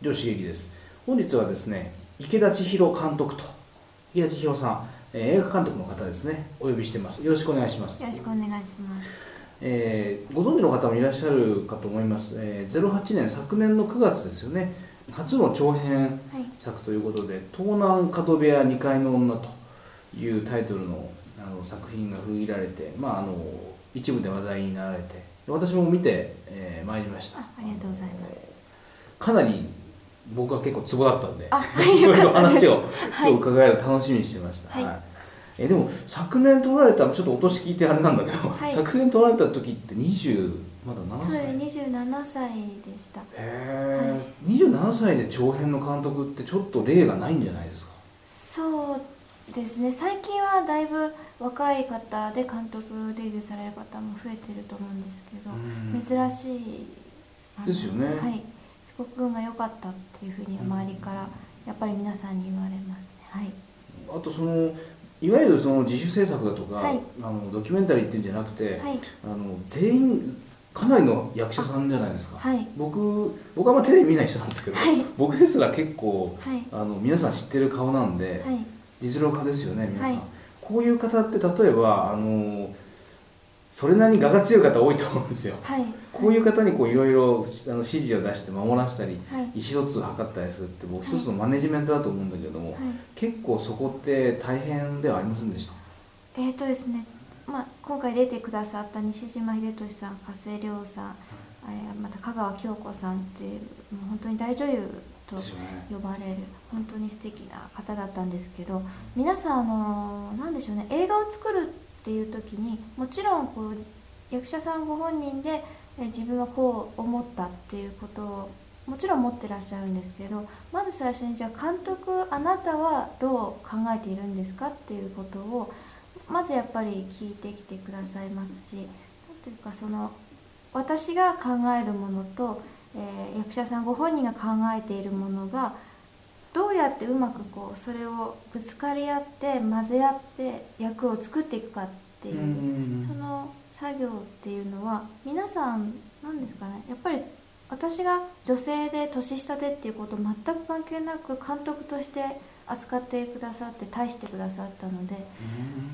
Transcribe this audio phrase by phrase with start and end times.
[0.00, 0.72] 両刺激です。
[1.06, 3.42] 本日はですね池田千尋監督と
[4.14, 6.50] 池田千尋さん、えー映画監督の方ですね。
[6.60, 7.24] お呼びしてます。
[7.24, 8.00] よろしくお願いします。
[8.02, 9.26] よろしくお願いします。
[9.60, 14.72] えーご存知の方もいらっしゃるかと思います、えー08年昨年の9月ですよね。
[15.10, 16.44] 初の長編はい。
[16.58, 19.48] 作ということで「東南角部屋2階の女」と
[20.16, 21.10] いうタイトルの
[21.44, 23.34] あの作品が封切られて、まあ、あの
[23.94, 27.40] 一部で話題になられて私も見て、えー参りました。
[27.40, 28.46] あありがとうございます。
[29.18, 29.66] かなり
[30.34, 33.32] 僕は結構ツボだったんであはいろいろ話をはい。
[33.32, 35.00] 今日伺えるの楽しみにしてました、はい。
[35.58, 38.74] えでも昨年撮られたちょっとお年聞いてあれなんだけど、はい。
[38.74, 43.20] 昨年撮られた時って20まだ7それ歳二十七歳でした。
[43.20, 47.92] へえ、27歳で長編の監督ってちょっと例がないんじゃないですか？
[48.26, 49.00] そう
[49.54, 49.90] ですね。
[49.90, 56.00] 最近はだいぶ若い方で監督デビューされる方も増えてると思うんですけど、うん。
[56.00, 56.86] 珍しい。
[57.66, 58.06] ですよね。
[58.06, 58.42] はい。
[58.88, 61.28] すごく運が良かったっていうふうに周りから
[61.66, 63.26] やっぱり皆さんに言われますね。
[63.28, 63.50] はい。
[64.08, 64.72] あとその
[65.20, 68.98] いわゆるその自主制作だとか、はいあのドキュメンタリーっていうんじゃなくて、はい。
[69.24, 70.36] あの全員
[70.72, 72.66] かなりの役者さんじゃないですか、はい。
[72.78, 76.62] 僕僕はまテレビ見ない人なんですけど、はい僕ですら結構はい。
[76.72, 78.64] あの皆さん知ってる顔なんで、はい。
[79.02, 80.22] 実力派ですよね皆さん、はい
[80.68, 82.68] こういう方って例えばあの
[83.78, 85.84] それなりに我が強い方多いと思うんですよはい。
[86.12, 89.42] こういう方にこういろいろあの指示を出して守らせたりはい。
[89.44, 92.80] 意思疎通を図ったりするってもう一つのマネジメントだと思うんだけども、はい。
[93.14, 96.42] 結構そこって大変ではありませんでした？
[96.42, 97.06] えーとですね、
[97.46, 101.16] まあ、今回出てくださった西島秀俊さん加瀬亮さん、
[101.68, 103.58] えーまた香川京子さんっていうも
[104.06, 104.88] う本当に大女優
[105.28, 106.36] と呼ばれる
[106.72, 108.82] 本当に素敵な方だったんですけど
[109.14, 113.76] 皆さんあのなんでしょうね映画を作るってっていう時にもちろんこう
[114.30, 115.62] 役者さんご本人で、
[115.98, 118.50] 自分はこう思ったっていうことを
[118.86, 125.74] もちろん持ってらっしゃるんですけどまず最初にじゃあ監督あなたはどう考えているんですかっていうことを
[126.28, 128.86] まずやっぱり聞いてきてくださいますしなん
[129.42, 130.12] ていうかその
[130.72, 132.62] 私が考えるものと、
[132.96, 135.74] えー役者さんご本人が考えているものが
[136.52, 141.88] どうやってうまくこうそれをぶつかり合って混ぜ合って役を作っていくかっ
[142.20, 144.10] ていううんその作業っ
[144.42, 146.82] ていうのは皆さん何ですかね。
[146.88, 147.22] やっぱり
[147.70, 152.24] 私が女性で年下でっていうこと全く関係なく監督として
[152.66, 155.16] 扱ってくださって対してくださったので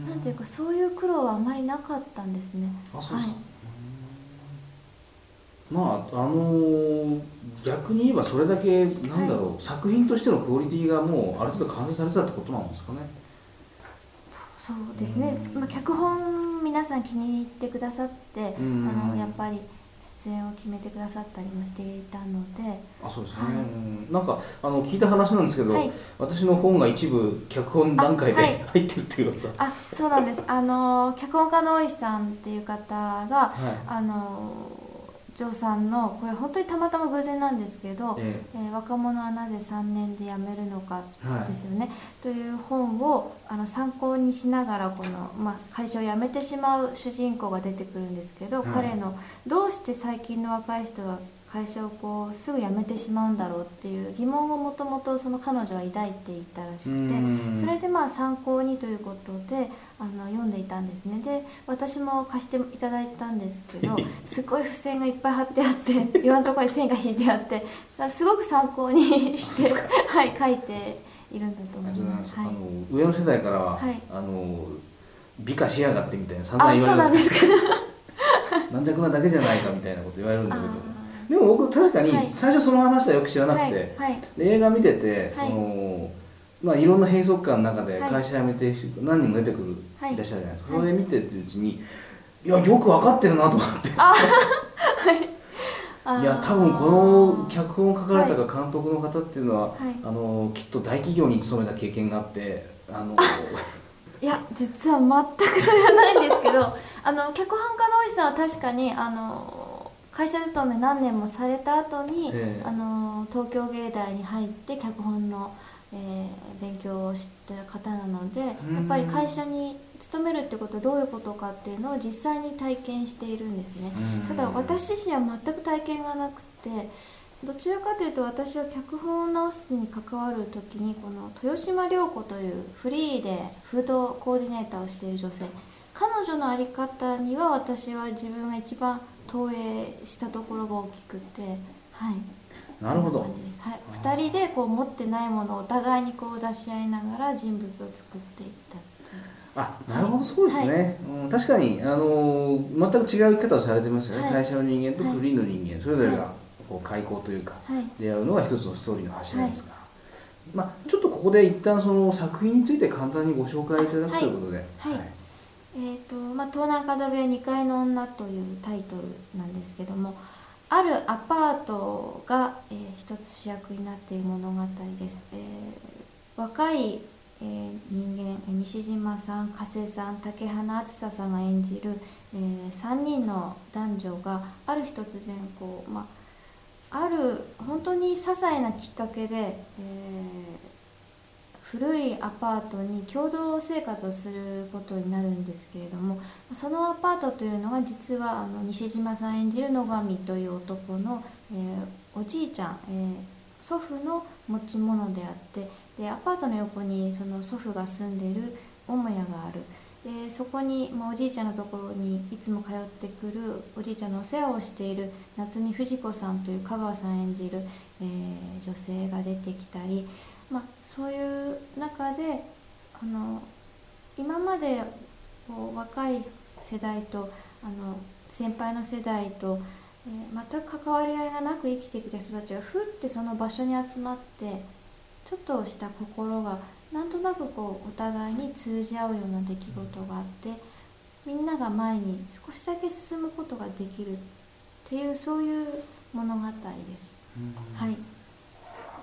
[0.03, 0.09] うん。
[0.09, 2.69] なんていうかそういう苦労はあまりなかったんですね。
[2.93, 3.54] はい
[5.71, 7.21] まああのー
[7.65, 12.99] 逆に言えばそれだけなんだろう、作品としてのクオリティがもうある程度完成されてたってことなんですかね。
[14.59, 15.61] そうですね、うん。
[15.61, 18.89] まあ、脚本皆さん気に入ってくださって、うん。
[18.89, 19.61] あのやっぱり
[20.01, 22.79] 出演を決めてくださったりもしていたので。
[23.03, 23.55] あそうですね、はい。
[23.55, 24.13] うん。
[24.13, 25.91] なんかあの聞いた話なんですけど、はい。
[26.19, 28.65] 私の本が一部脚本段階であはい。
[28.75, 29.49] 入ってるっていう噂。
[29.57, 30.43] あそうなんです。
[30.47, 33.55] あの脚本家の大石さんっていう方がはい。
[33.87, 34.53] あの
[35.35, 38.59] ジョーさんのこれ本当にたまたま偶然なんですけど「ええ。
[38.59, 41.91] ー若者はなぜ3年で辞めるのか」はいですよね、
[42.23, 48.67] という本をあの参考にしながらこの、まあ、会社を辞めてしまう主人公が出てくるんですけど、はい。
[48.73, 49.15] 彼の
[49.47, 51.19] どうして最近の若い人は
[51.55, 57.57] 会社をこうすぐ辞めてしまうんだろうっていう疑問をもともとその彼女は抱いていたらしくてうん。
[57.57, 59.71] それでまあ参考にということで
[60.01, 61.21] あの読んでいたんですね。
[61.23, 67.65] で私も貸していただいたんですけど すごい付箋がいっぱい貼ってあっていろんなところに線が引いてあって
[68.09, 69.73] すごく参考にして、
[70.09, 70.99] はい、書いて
[71.31, 72.17] いるんだと思いま。
[72.17, 72.47] ますす、はい。
[72.49, 72.59] あの
[72.91, 74.03] 上の世代からは、はい。
[74.13, 74.59] あの
[75.39, 77.63] 美化しやがってみたいな散々あ、言われるんですけどか。
[78.73, 80.69] 軟弱なだけじゃないかみたいなこと言われるんだけど。
[80.69, 82.29] あ でも僕確かにはい。
[82.31, 85.49] 最初その話はよく知らなくて、はい、はい、で映画見てて、はい。
[85.49, 86.11] その
[86.63, 88.11] まあ、いろんな閉塞感の中ではい。
[88.11, 90.15] 会社辞めて何人も出てくる、はい。
[90.15, 90.81] い、らっしゃるじゃないですか、はい。
[90.83, 91.81] それで見てるうちに
[92.45, 93.89] いやよく分かってるなと思って。
[96.21, 96.25] い。
[96.25, 99.75] や多分この脚本を書かれたか監督の方っていうのは、はい。
[100.05, 103.15] あのきっと大企業に勤めた経験があってあの
[104.21, 106.73] いや実は全くそれはないんですけど
[107.03, 109.64] あの脚本家の大石さんは確かにあの
[110.15, 112.63] 会社勤め何年もされた後に、ええ。
[112.65, 115.53] あの東京芸大に入って脚本の、
[115.93, 118.55] えー勉強をした方なのでやっ
[118.89, 123.93] ぱり会社に勤めるってことはどういうことかっていうのを実際に体験しているんですね。
[124.27, 126.89] ただ私自身は全く体験がなくて
[127.43, 135.45] どちらかというと私は脚本を直すに関わる時にこの豊島涼子というフリーでフードコーディネーターをしている女性。
[135.93, 141.43] 彼女の在り方には私は自分が一番投影したところが大きくて
[141.93, 142.15] はい。
[142.83, 143.21] なるほど。
[143.21, 143.31] はい、
[143.95, 148.77] 2人でこう持ってないものをお互いにこう出し合いながら人物を作っていった
[149.57, 154.33] あなるほどそうですね、うん、確かに、あのー全く違う生き方をされてますよね、はい。
[154.33, 156.29] 会社の人間とフリーの人間、それぞれがはい。
[156.69, 157.85] こう開口というか、はい。
[158.01, 159.71] 出会うのが一つのストーリーの柱ですか。
[159.71, 159.77] ら、
[160.55, 165.01] まあ、ちょっとここで一旦その作品について簡単にご紹介いただくあということで、はい
[165.77, 170.15] えーとまあ、東南角部屋2階の女というタイトルなんですけども
[170.69, 174.63] あるアパートが、えー一つ主役になっている物語
[174.99, 177.01] です、えー若い、
[177.43, 182.01] えー人間西島さん加瀬さん竹花あずささんが演じる、
[182.35, 182.39] え
[182.71, 186.07] 3人の男女がある日突然こう、ま
[186.93, 190.74] あ、ある本当に些細なきっかけで、えー
[191.77, 196.21] 古いアパートに共同生活をすることになるんですけれども
[196.53, 201.59] そのアパートというのが実はあの西島さん演じる野上という男の、えー
[202.17, 205.67] おじいちゃん、えー祖父の持ち物であって
[205.97, 208.55] でアパートの横にその祖父が住んでいる
[208.87, 209.63] 母屋がある。
[210.05, 217.63] でそこに、まあ、おじいちゃんのところにいつも通ってくるおじいちゃんのお世話をしている夏見藤子さんという香川さん演じる、
[218.03, 220.07] えー女性が出てきたり、
[220.55, 222.45] まあ、そういう中で
[223.03, 223.43] あの
[224.17, 224.83] 今まで
[225.49, 226.23] こう若い
[226.57, 227.29] 世代と
[227.61, 227.97] あの
[228.29, 229.59] 先輩の世代と、
[230.07, 234.61] えー全く関わり合いがなく生きてきた人たちがふってその場所に集まって
[235.25, 236.59] ちょっとした心が
[236.93, 240.51] なんとなくこうお互いに通じ合うような出来事があって
[241.25, 244.17] みんなが前に少しだけ進むことができるっ
[244.85, 245.67] ていうそういう
[246.13, 246.53] 物語で
[246.97, 247.07] す。
[247.77, 247.97] はい、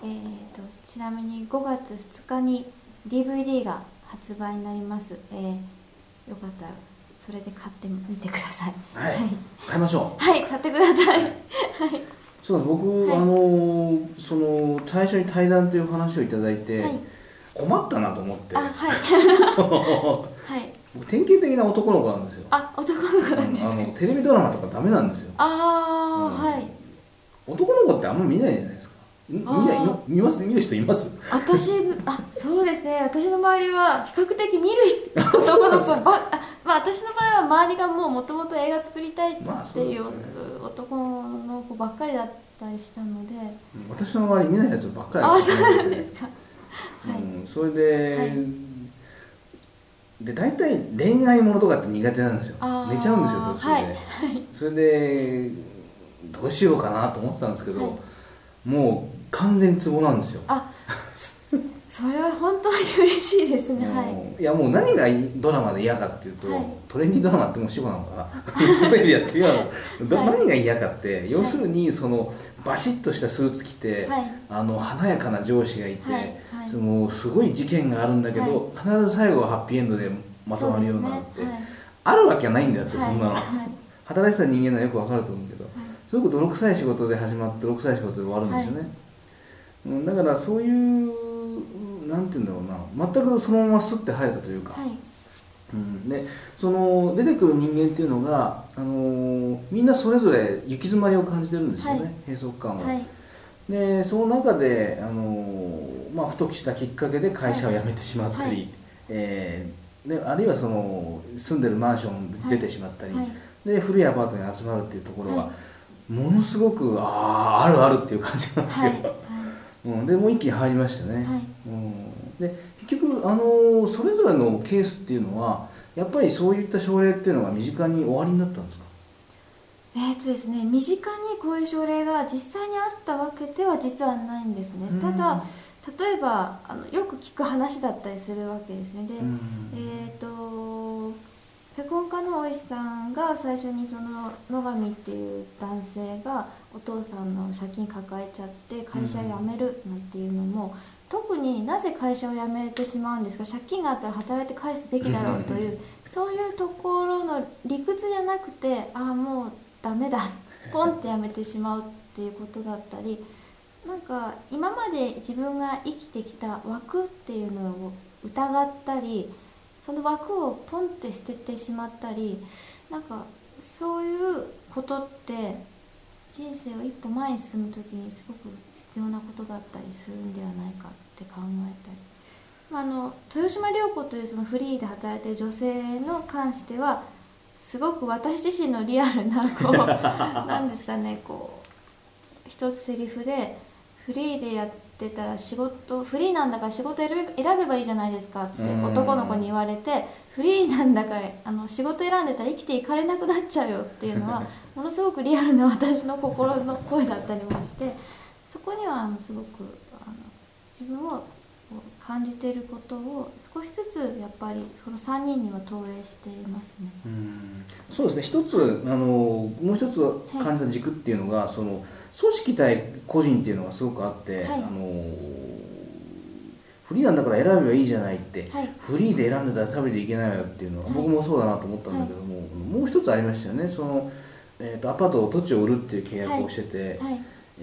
[0.03, 2.65] えー、とちなみに5月2日に
[3.07, 5.57] DVD が発売になります、えー
[6.29, 6.71] よかったら
[7.17, 8.73] それで買ってみてください。
[8.95, 9.17] はい、
[9.67, 10.23] 買いましょう。
[10.23, 11.19] はい買ってください。
[12.41, 12.67] そうです。
[12.67, 13.17] 僕、はい。
[13.17, 16.99] あのーその最初に対談という話をいただいて、はい。
[17.53, 18.57] 困ったなと思って。
[18.57, 18.71] あはい。
[19.55, 20.73] そのはい。
[20.95, 22.47] 僕典型的な男の子なんですよ。
[22.49, 25.33] あ男の子なんですか、あのテレビドラマとかダメなんですよ。
[25.37, 26.53] ああ、うん。
[26.53, 26.67] はい。
[27.45, 28.95] 男の子ってあんま見ないじゃないですか。
[28.95, 31.09] み見ない見ます見る人います？
[31.31, 31.71] 私
[32.05, 32.99] あそうですね。
[33.03, 39.35] 私の周りは比較的見る人男の子ばあ、まあ、私の場合は周りがもうもともと映画作りたいっ
[39.73, 40.03] ていう
[40.65, 43.33] 男の子ばっかりだったりしたので。
[43.89, 45.41] 私の周り見ないやつばっかりあで。
[45.41, 46.25] すそうなんですか。
[46.25, 46.31] は
[47.17, 48.37] い、うん、それで、はい。
[50.25, 52.55] で大体恋愛ものとかって苦手なんですよ。
[52.89, 53.95] 寝ちゃうんですよ途中で、はい。
[54.51, 55.51] それで
[56.25, 57.91] どうしようかなと思ってたんですけど、はい
[58.65, 60.41] もう完全にツボなんですよ。
[60.47, 60.71] あ
[61.91, 62.77] それは本当に
[63.09, 63.85] 嬉しいですね。
[63.85, 64.01] は
[64.39, 64.41] い。
[64.41, 66.65] いやもう何がいいドラマで嫌かっていうと、はい。
[66.87, 68.41] トレンディードラマってもう死後なのかな
[68.87, 69.47] トレンディーやってみよ
[69.99, 70.25] うどはい。
[70.27, 74.31] 何が嫌かって要するにそのバシッとしたスーツ着て、はい。
[74.49, 76.21] あの華やかな上司がいて、はい。
[76.55, 76.69] はい。
[76.69, 80.09] そのすごい事件があるんだけど、必ず最後はハッピーエンドで
[80.47, 81.67] まとまるようになって、ね。
[82.05, 83.43] あるわけはないんだよって、はいそんなの、はい。
[84.05, 85.60] 働いてた人間ならよくわかると思うけど、はい
[86.11, 88.89] すごく泥臭い仕事で始まって泥臭い仕事で終わるんですよね、
[89.85, 91.09] うん、だからそういう
[92.05, 93.07] なんて言うんだろうな。
[93.13, 94.89] 全くそのままスッて入れたというか、はい。
[95.73, 96.25] うん、で
[96.57, 102.13] その出てくる人間っていうのが、あのーみんなそれぞれ行き詰まりを感じてるんですよね、はい。
[102.27, 103.05] 閉塞感を、はい。
[103.69, 108.69] でその中で、あのーまあ、ふとしたきっかけで会社を辞めてしまったり、はい。
[109.07, 113.27] えーであるいはその住んでるマンションで出てしまったり、はい。
[113.65, 115.51] で古いアパートに集まるっていうところは、は
[116.11, 119.01] ものすごくあああるあるっていう感じなんですよ、はい
[119.85, 121.41] うん、でもう一気に入りましたね、はい。
[121.67, 128.85] うん、で結局、あのーそれぞれのケースっていうのはやっぱりそういった症例っていうのが身近に終わりになったんですか？
[129.93, 134.87] えーとですね、身近にこういう症例が実際にあったわけでは実はないんですね。
[134.89, 134.99] うん。
[134.99, 135.43] ただ
[135.99, 139.05] 例えばあのよく聞く話だったりするわけですね。
[139.05, 139.39] で、うん。
[139.75, 140.27] えっ、と
[141.75, 150.75] 脚本家の大石さんが最初にその野上っていう男性がお父さんの借金抱えちゃって会社を辞めるなんていうのも、
[151.07, 153.45] 特になぜ会社を辞めてしまうんですか？
[153.45, 159.51] 借金があったら働いて返すべきだろうというそういうところの理屈じゃなくてああもう
[159.81, 160.19] ダメだ
[160.71, 161.83] ポンって辞めてしまうっ
[162.15, 163.23] ていうことだったり
[163.87, 167.91] なんか今まで自分が生きてきた枠っていうのを
[168.23, 169.29] 疑ったり
[169.81, 172.37] その枠をポンって捨ててしまったり
[172.91, 173.25] なんか
[173.59, 175.55] そういうことって
[176.31, 182.11] 人生を一歩前に進む時にすごく必要なことだったりするんではないかって考えたり。
[182.69, 187.03] まああの豊島涼子というそのフリーで働いている女性の関しては
[187.57, 189.73] すごく私自身のリアルなこう
[190.47, 191.59] なんですかねこ
[192.45, 193.57] う一つセリフで
[194.05, 194.69] フリーでやっ
[195.09, 198.85] てたら仕事フリーなんだから仕事選べ選べばいいじゃないですかってうん。
[198.85, 200.05] 男の子に言われて
[200.35, 204.43] フリーなんだからあの仕事選んでたら生きていかれなくなっちゃうよっていうのは
[204.75, 207.95] ものすごくリアルな私の心の声だったりもして
[208.47, 209.47] そこにはあのすごく
[210.05, 210.15] あの
[210.79, 211.23] 自分を
[211.99, 216.89] 感じていることを少しずつやっぱりこの3人には投影していますね。
[217.05, 217.63] うん。
[217.89, 218.23] そうですね。
[218.23, 219.99] 一つあのもう一つ
[220.41, 221.85] 感じた軸っていうのが、その
[222.19, 224.63] 組織対個人っていうのがすごくあって、はい。
[224.63, 225.05] あの
[226.83, 228.69] フリーなんだから選べばいいじゃないって、はい。
[228.79, 230.93] フリーで選んでたら食べていけないわよっていうのは、はい。
[230.95, 233.69] 僕もそうだなと思ったんだけども、もう一つありましたよね。
[233.69, 234.11] その、
[234.59, 237.13] えー、とアパートを土地を売るっていう契約をしてて、はい。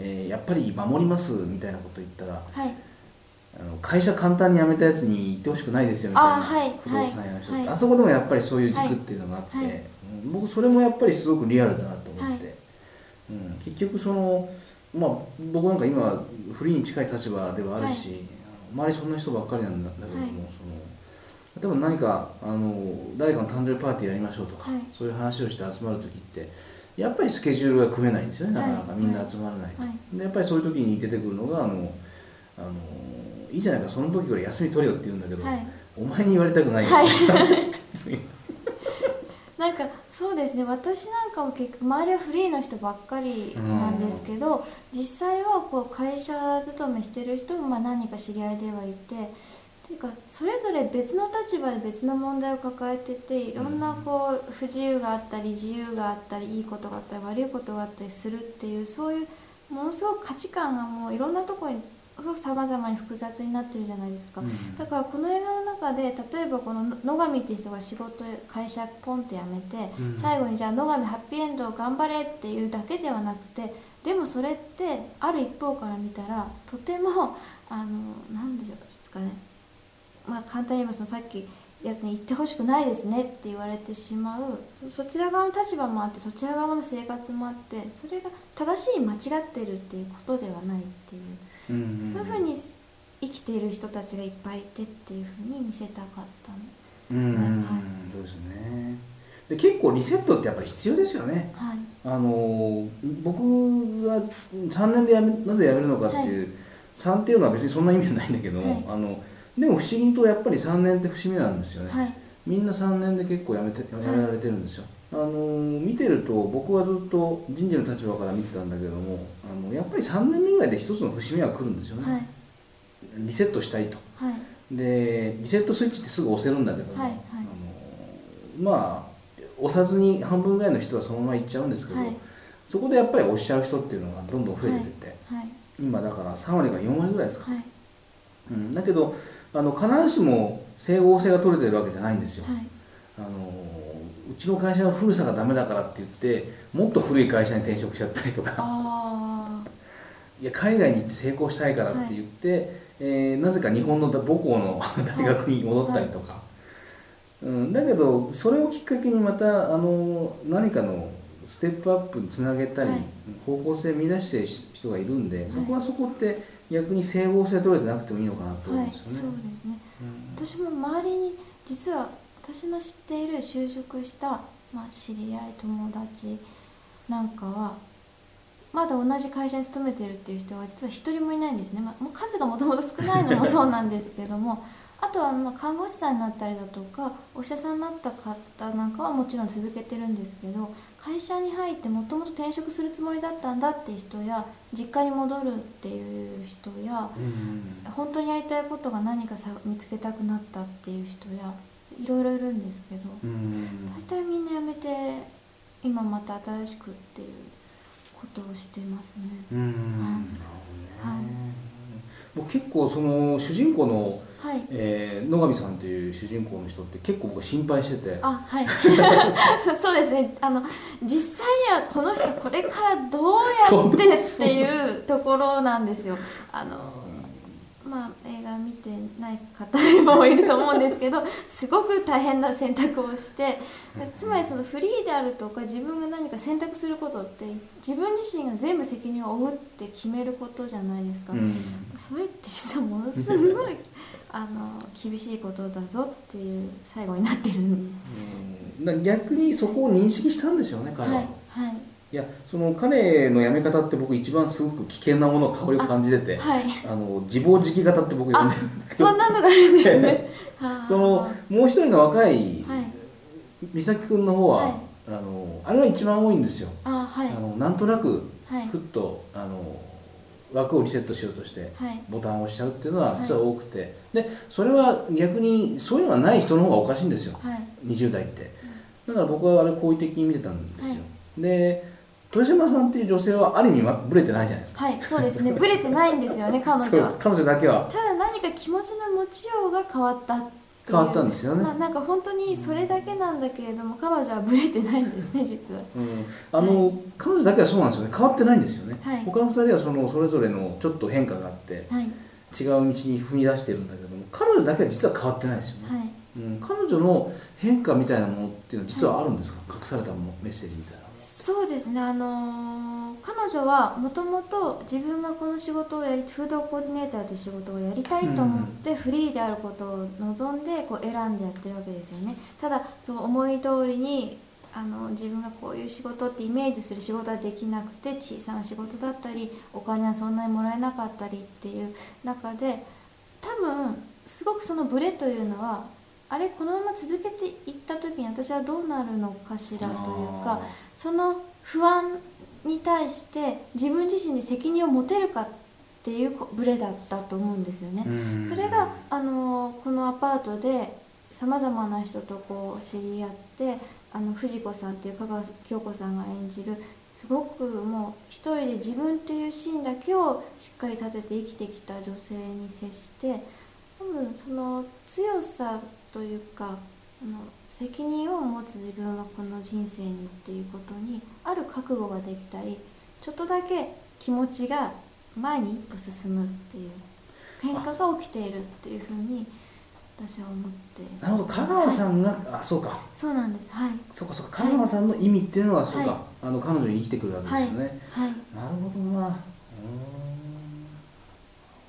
[0.01, 2.73] えーやっぱり守りますみたいなこと言ったらはい
[3.61, 7.69] あの会社簡単に辞めたやつに言ってほしくないですよみたいなあはい不動産屋の人って、はい。
[7.69, 9.81] あそこでもやっぱりそういう軸っていうのがあって、はいうん
[10.33, 12.55] 僕それもやっぱりすごくリアルだなと思って、はい。
[13.31, 14.49] うん、結局その
[14.93, 15.11] まあ
[15.53, 18.25] 僕なんか今フリーに近い立場ではあるし、
[18.75, 20.29] 周りそんな人ばっかりなんだけども、はい。
[21.57, 24.81] その例えば何かあの誰かの誕生日パーティーやりましょうとか、はい。
[24.91, 26.49] そういう話をして集まる時って
[26.97, 30.17] やっぱりスケジュールが組めないんですよねなかなか、はいみんな集まらないと、はい。
[30.17, 31.93] でやっぱりそういう時に出てくるのがあの
[32.57, 32.73] あの
[33.51, 35.67] いいじゃないかその時から休み取れよって言うんだけど、はい。
[35.97, 37.07] お前に言われたくないよ、はい。
[39.59, 40.63] なんかそうですね。
[40.63, 59.29] 私なんかも結局周りはフリーの人ばっかりなんですけど、実際はこう会社勤めしてる人もまあ何人か知り合いではいてっていうかそれぞれ別の立場で別の問題を抱えてていろんなこう不自由があったり自由があったりいいことがあったり悪いことがあったりするっていうそういう
[59.71, 61.81] ものすごく価値観がもういろんなところに
[62.35, 64.41] さまざまに複雑になってるじゃないですか。
[64.41, 73.73] うんだからこの映画の中で例えばこの野上っていう人が仕事会社ポンって辞めて、うん最後にじゃあ野上ハッピーエンド頑張れっていうだけではなくて
[74.03, 77.37] でもそれってある一方から見たらとても
[77.69, 79.33] あの何ですかね
[80.27, 81.49] まあ簡単に言えばそのさっき
[81.83, 84.59] やつに言ってほしくないですねって言われてしまう
[84.91, 91.23] そそちら側の立場もあってそちら側の生活もあってそれが正しい間違ってるっていうことではないっていう。
[91.71, 92.55] うんそういうふうに
[93.21, 96.59] 生きている人たちがいっぱいいてっていうふうに見せたかったの。
[97.11, 97.67] うんうんうん。
[98.13, 98.97] そうですね。
[99.49, 101.53] で結構リセットってやっぱり必要ですよね。
[101.55, 101.79] はい。
[102.05, 102.87] あの
[103.23, 104.21] 僕が
[104.53, 106.49] 3年でやめなぜ辞めるのかっていう、
[106.95, 108.85] 3っていうのは別にそんな意味はないんだけども、はい。
[108.89, 109.23] あの
[109.57, 112.15] でも不思議にとやっぱり3年って節目なんですよね、はい。
[112.47, 115.31] みんな3年で結構辞めて辞められてるんですよ、あの
[115.81, 122.23] 見てると僕はずっと人事の立場から見てたんだけどもあのやっぱり3年目ぐらいで一つの節目は来るんですよね、はい。
[123.17, 124.35] リセットしたいとはい。
[124.71, 129.09] でリセットスイッチってすぐ押せるんだけども、はいはいあのまあ
[129.61, 132.17] 押さずに半分ぐらいの人はそのまま行っちゃうんですけど、はい
[132.69, 135.49] そこでやっぱり押しちゃう人っていうのがどんどん増えてって、はい。
[135.81, 137.65] 今だから3割から4割ぐらいですか、はい。
[138.51, 139.15] うん、だけど
[139.55, 142.67] あの必ずしも整合性が取れてるわけじゃないんですよ、はい。
[143.19, 143.29] あの
[144.31, 148.55] うちの会社の古さがダメだからって言ってもっと古い会社に転職しちゃったりとか。
[148.59, 149.65] あ
[150.41, 152.71] いや海外に行って成功したいからって言って、
[153.01, 156.41] えーなぜか日本の母校の大学に戻ったりとか、
[157.43, 161.11] うん、だけどそれをきっかけにまたあの何かの
[161.49, 163.01] ステップアップにつなげたり、はい。
[163.47, 165.47] 方向性を見出している人がいるんで、い。
[165.57, 166.39] 僕はそこって
[166.71, 168.71] 逆に整合性取れてなくてもいいのかなと。
[168.71, 169.39] 思うんですそうよね。
[169.49, 169.79] ですね。
[170.03, 170.47] うん。
[170.47, 172.11] 私も周りに実は
[172.51, 174.41] 私の知っている就職した、
[174.73, 176.39] まあ、知り合い友達
[177.07, 177.75] なんかは
[178.73, 184.65] まだ同じ会社に勤めてるっていう人は実は一人もいないんですね、まあ、もう数がもともと少ないのも そうなんですけども
[185.01, 197.93] あとはまあ看護師さんになったりだとかお医者さんになった方なんかはもちろん続けてるんですけど会社に入ってもともと転職するつもりだったんだっていう人や実家に戻るっていう人やうん。
[197.93, 201.53] 本当にやりたいことが何かさ見つけたくなったっていう人や
[201.99, 203.87] いろいろいるんですけどうん。
[203.95, 204.89] 大体みんな辞めて
[205.83, 207.29] 今また新しくっていう
[208.21, 209.23] ことをしてますね。
[209.53, 209.59] うん。
[209.61, 209.73] はい。
[209.73, 212.39] なるほどね、はい。
[212.39, 214.63] もう結構その主人公の、はい。
[214.71, 218.19] えー野上さんという主人公の人って結構僕心配してて。
[218.23, 218.67] あはい。
[219.81, 220.37] そうですね。
[220.41, 220.63] あの
[221.03, 226.17] 実際にはこの人これからどうやってっていうところなんですよ。
[226.53, 226.77] あの
[227.89, 229.79] まあ映画見てない方
[230.17, 233.59] もいると思うんですけど すごく大変な選択をして
[234.15, 237.47] つまりそのフリーであるとか自分が何か選択することって
[237.79, 241.53] 自分自身が全部責任を負うって決めることじゃないですか、うん。
[241.97, 243.77] それって実はものすごい
[244.31, 247.81] あの厳しいことだぞっていう最後になってるん
[248.85, 248.93] で。
[248.93, 249.03] うん。
[249.03, 251.77] 逆にそこを認識したんでしょうね彼は、はいはい
[252.11, 256.65] いやその彼の辞め方って僕一番すごく危険なもの香りを感じててあ、はい。
[256.87, 259.07] の自暴自棄型って僕呼んでるんですけど。
[259.11, 260.31] そんなのがあるんですね。
[260.59, 262.85] は あそのもう一人の若いはい。
[263.75, 264.75] 美咲君の方は、はい。
[265.09, 267.29] あのあれは一番多いんですよ、あはい。
[267.29, 268.67] あのなんとなくはい。
[268.69, 269.77] ふっとあの
[270.55, 272.01] 枠をリセットしようとしてはい。
[272.09, 273.23] ボタンを押しちゃうっていうのははい。
[273.23, 277.39] 実は多くて、でそれは逆にそういうのがない人の方がおかしいんですよ。
[277.43, 277.63] はい。
[277.87, 278.51] 20代って。
[279.07, 281.01] だから僕はあれ好意的に見てたんですよ、は
[281.39, 281.43] い。
[281.43, 281.98] で
[282.35, 284.85] 豊島さんっていう女性はある意味まブレてないじゃないですか。
[284.85, 285.53] はいそうですね。
[285.53, 287.19] ブレてないんですよね彼そう女はです。
[287.19, 287.89] 彼女だけは。
[287.91, 290.51] ただ何か気持ちの持ちようが変わったっていう。
[290.89, 291.63] 変わったんですよね。
[291.63, 295.83] まあ、なんか本当にそれだけなんだけれども彼女はブレてないんですね実は。
[295.97, 298.11] うん、あの、彼女だけはそうなんですよね。
[298.15, 299.23] 変わってないんですよね、はい。
[299.25, 302.05] 他の2人はそのそれぞれのちょっと変化があってはい。
[302.59, 306.11] 違う道に踏み出してるんだけども彼女だけは実は変わってないですよね、はい。
[306.39, 312.01] うん、彼女の変化みたいなものっていうのは実はあるんですか、隠されたメッセージみたいなそうですね。
[312.01, 322.37] あのー彼女はもともと自分がこの仕事をやりフードコーディネーターという仕事をやりたいと思ってフリーであることを望んでこう選んでやってるわけですよね。
[322.61, 324.39] ただそう思い通りに
[324.73, 332.85] あの自分がこういう仕事ってイメージする仕事はできなくて小さな仕事だったりお金はそんなにもらえなかったりっていう中で
[333.41, 335.85] 多分すごくそのブレというのは
[336.31, 339.97] あれこのまま続けていった時に私はどうなるのかしらという
[340.45, 340.61] か
[340.99, 342.19] その不安
[342.65, 345.49] に対して自分自身に責任を持てるかっ
[346.03, 348.03] ていうこブレだったと思うんですよね。
[348.05, 348.11] う
[348.43, 350.93] んそれがあのこのアパートで
[351.31, 353.79] さまざまな人とこう知り合って
[354.13, 363.41] あの藤子さんっていう香川京子さんが演じるすごくもう一人で自分っていうシーンだけをしっかり立てて生きてきた女性に接して
[364.01, 366.77] 多分その強さというかあ
[367.27, 372.79] の責任を持つ自分はこの人生にっていうことにある覚悟ができたり
[373.21, 374.93] ちょっとだけ気持ちが
[375.37, 376.91] 前に一歩進むっていう
[377.63, 379.47] 変化が起きているっていうふうに
[380.19, 381.49] 私は思ってなるほど。
[381.49, 382.99] 香川さん、んが、あそうか。
[383.15, 383.71] そうなんです。
[383.71, 383.93] はい。
[384.11, 384.65] そうかそうか。
[384.65, 386.19] 香川さんの意味っていうのはそうか、はい。
[386.43, 388.31] あの彼女に生きてくるわけですよね、はい。
[388.55, 389.29] なるほどな。
[389.29, 389.39] うーん。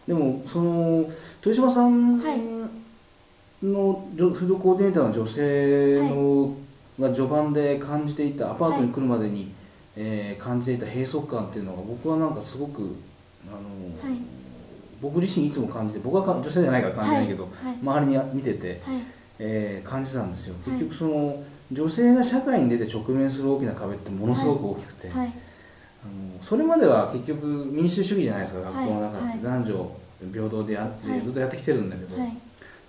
[0.07, 1.09] でもその
[1.43, 2.58] 豊島さんはい
[3.63, 6.55] のフードコーディネーターの女性の、
[6.99, 9.51] が序盤で感じていたアパートに来るまでに、
[9.95, 12.95] えー感じていた閉塞感っていうのが僕はなんかすごく
[13.47, 14.19] あの、はい。
[15.01, 17.77] 僕自身いつも感じて僕はか女性じゃないから感じないけど、はい。
[17.81, 19.01] 周りに見てて、はい。
[19.39, 20.55] えー感じてたんですよ。
[20.65, 20.79] はい。
[20.79, 25.27] 結局その女性が社会に出て直面する大きな壁ってものすごく大きくて、はい。
[25.27, 29.29] あのそれまでは結局民主主義じゃないですか学校の中って、はい。
[29.29, 29.43] はい。
[29.43, 29.91] 男女
[30.33, 30.91] 平等でや
[31.23, 32.37] ずっとやってきてるんだけど、はい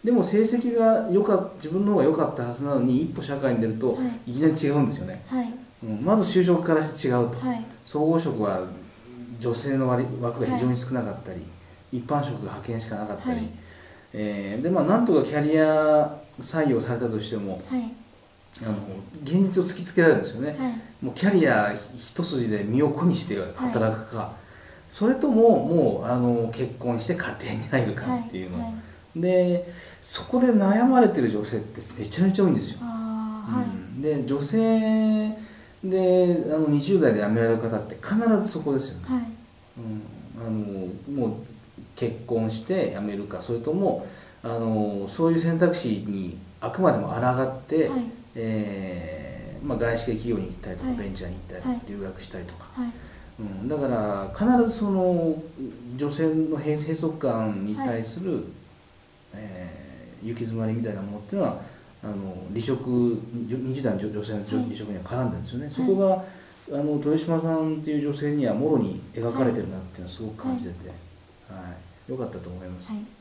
[0.02, 4.32] でも成績が良か自分の方が良かったはずなのに一歩社会に出ると、、はい。
[4.32, 5.52] きなり違うんですよね、はい。
[5.84, 7.64] うん、まず就職からして違うと、はい。
[7.84, 8.62] 総合職は
[9.38, 11.42] 女性の割枠が非常に少なかったり、
[11.92, 13.48] 一般職が派遣しかなかったり、はい。
[14.14, 17.92] えーでまあなんとかキャリア採用されたとしてもはい。
[18.62, 18.74] あの
[19.22, 21.04] 現実を突きつけられるんですよね、はい。
[21.04, 24.32] もうキャリア一筋で身を粉にして働くか、
[24.90, 28.72] それとももうあの結婚して家庭に入るかっていうの、はい
[29.16, 29.66] で
[30.00, 33.96] そこで悩まれてる女性ってめちゃめちゃ多いんですよ、はい。
[33.96, 34.02] うん。
[34.02, 34.58] で女性
[35.82, 39.24] であの20代で辞められる方って必ずそこですよね、はい。
[39.78, 40.02] うん、
[40.46, 41.34] あのもう
[41.96, 44.06] 結婚して辞めるかそれとも
[44.42, 48.04] あのそういう選択肢にあくまでも抗って、はい。
[48.36, 50.98] えーまあ、外資系企業に行ったりとか、はい。
[50.98, 51.80] ベンチャーに行ったりとか、はい。
[51.88, 52.90] 留学したりとか、はい。
[53.40, 55.42] うん、だから必ずその
[55.96, 58.44] 女性の閉閉塞感に対する、
[59.36, 59.90] えー
[60.22, 61.62] 行き詰まりみたいなものっていうのは
[62.04, 62.14] あの
[62.50, 64.48] 離職20代の女女性のはい。
[64.48, 66.24] 離職には絡んでるんですよね、そこが
[66.78, 70.94] あの豊島さんっていう女性にはもろに描かれてるなっていうのはすごく感じてて、は
[72.08, 72.12] い。
[72.12, 72.90] よかったと思います。
[72.90, 72.98] はい。
[72.98, 73.19] うん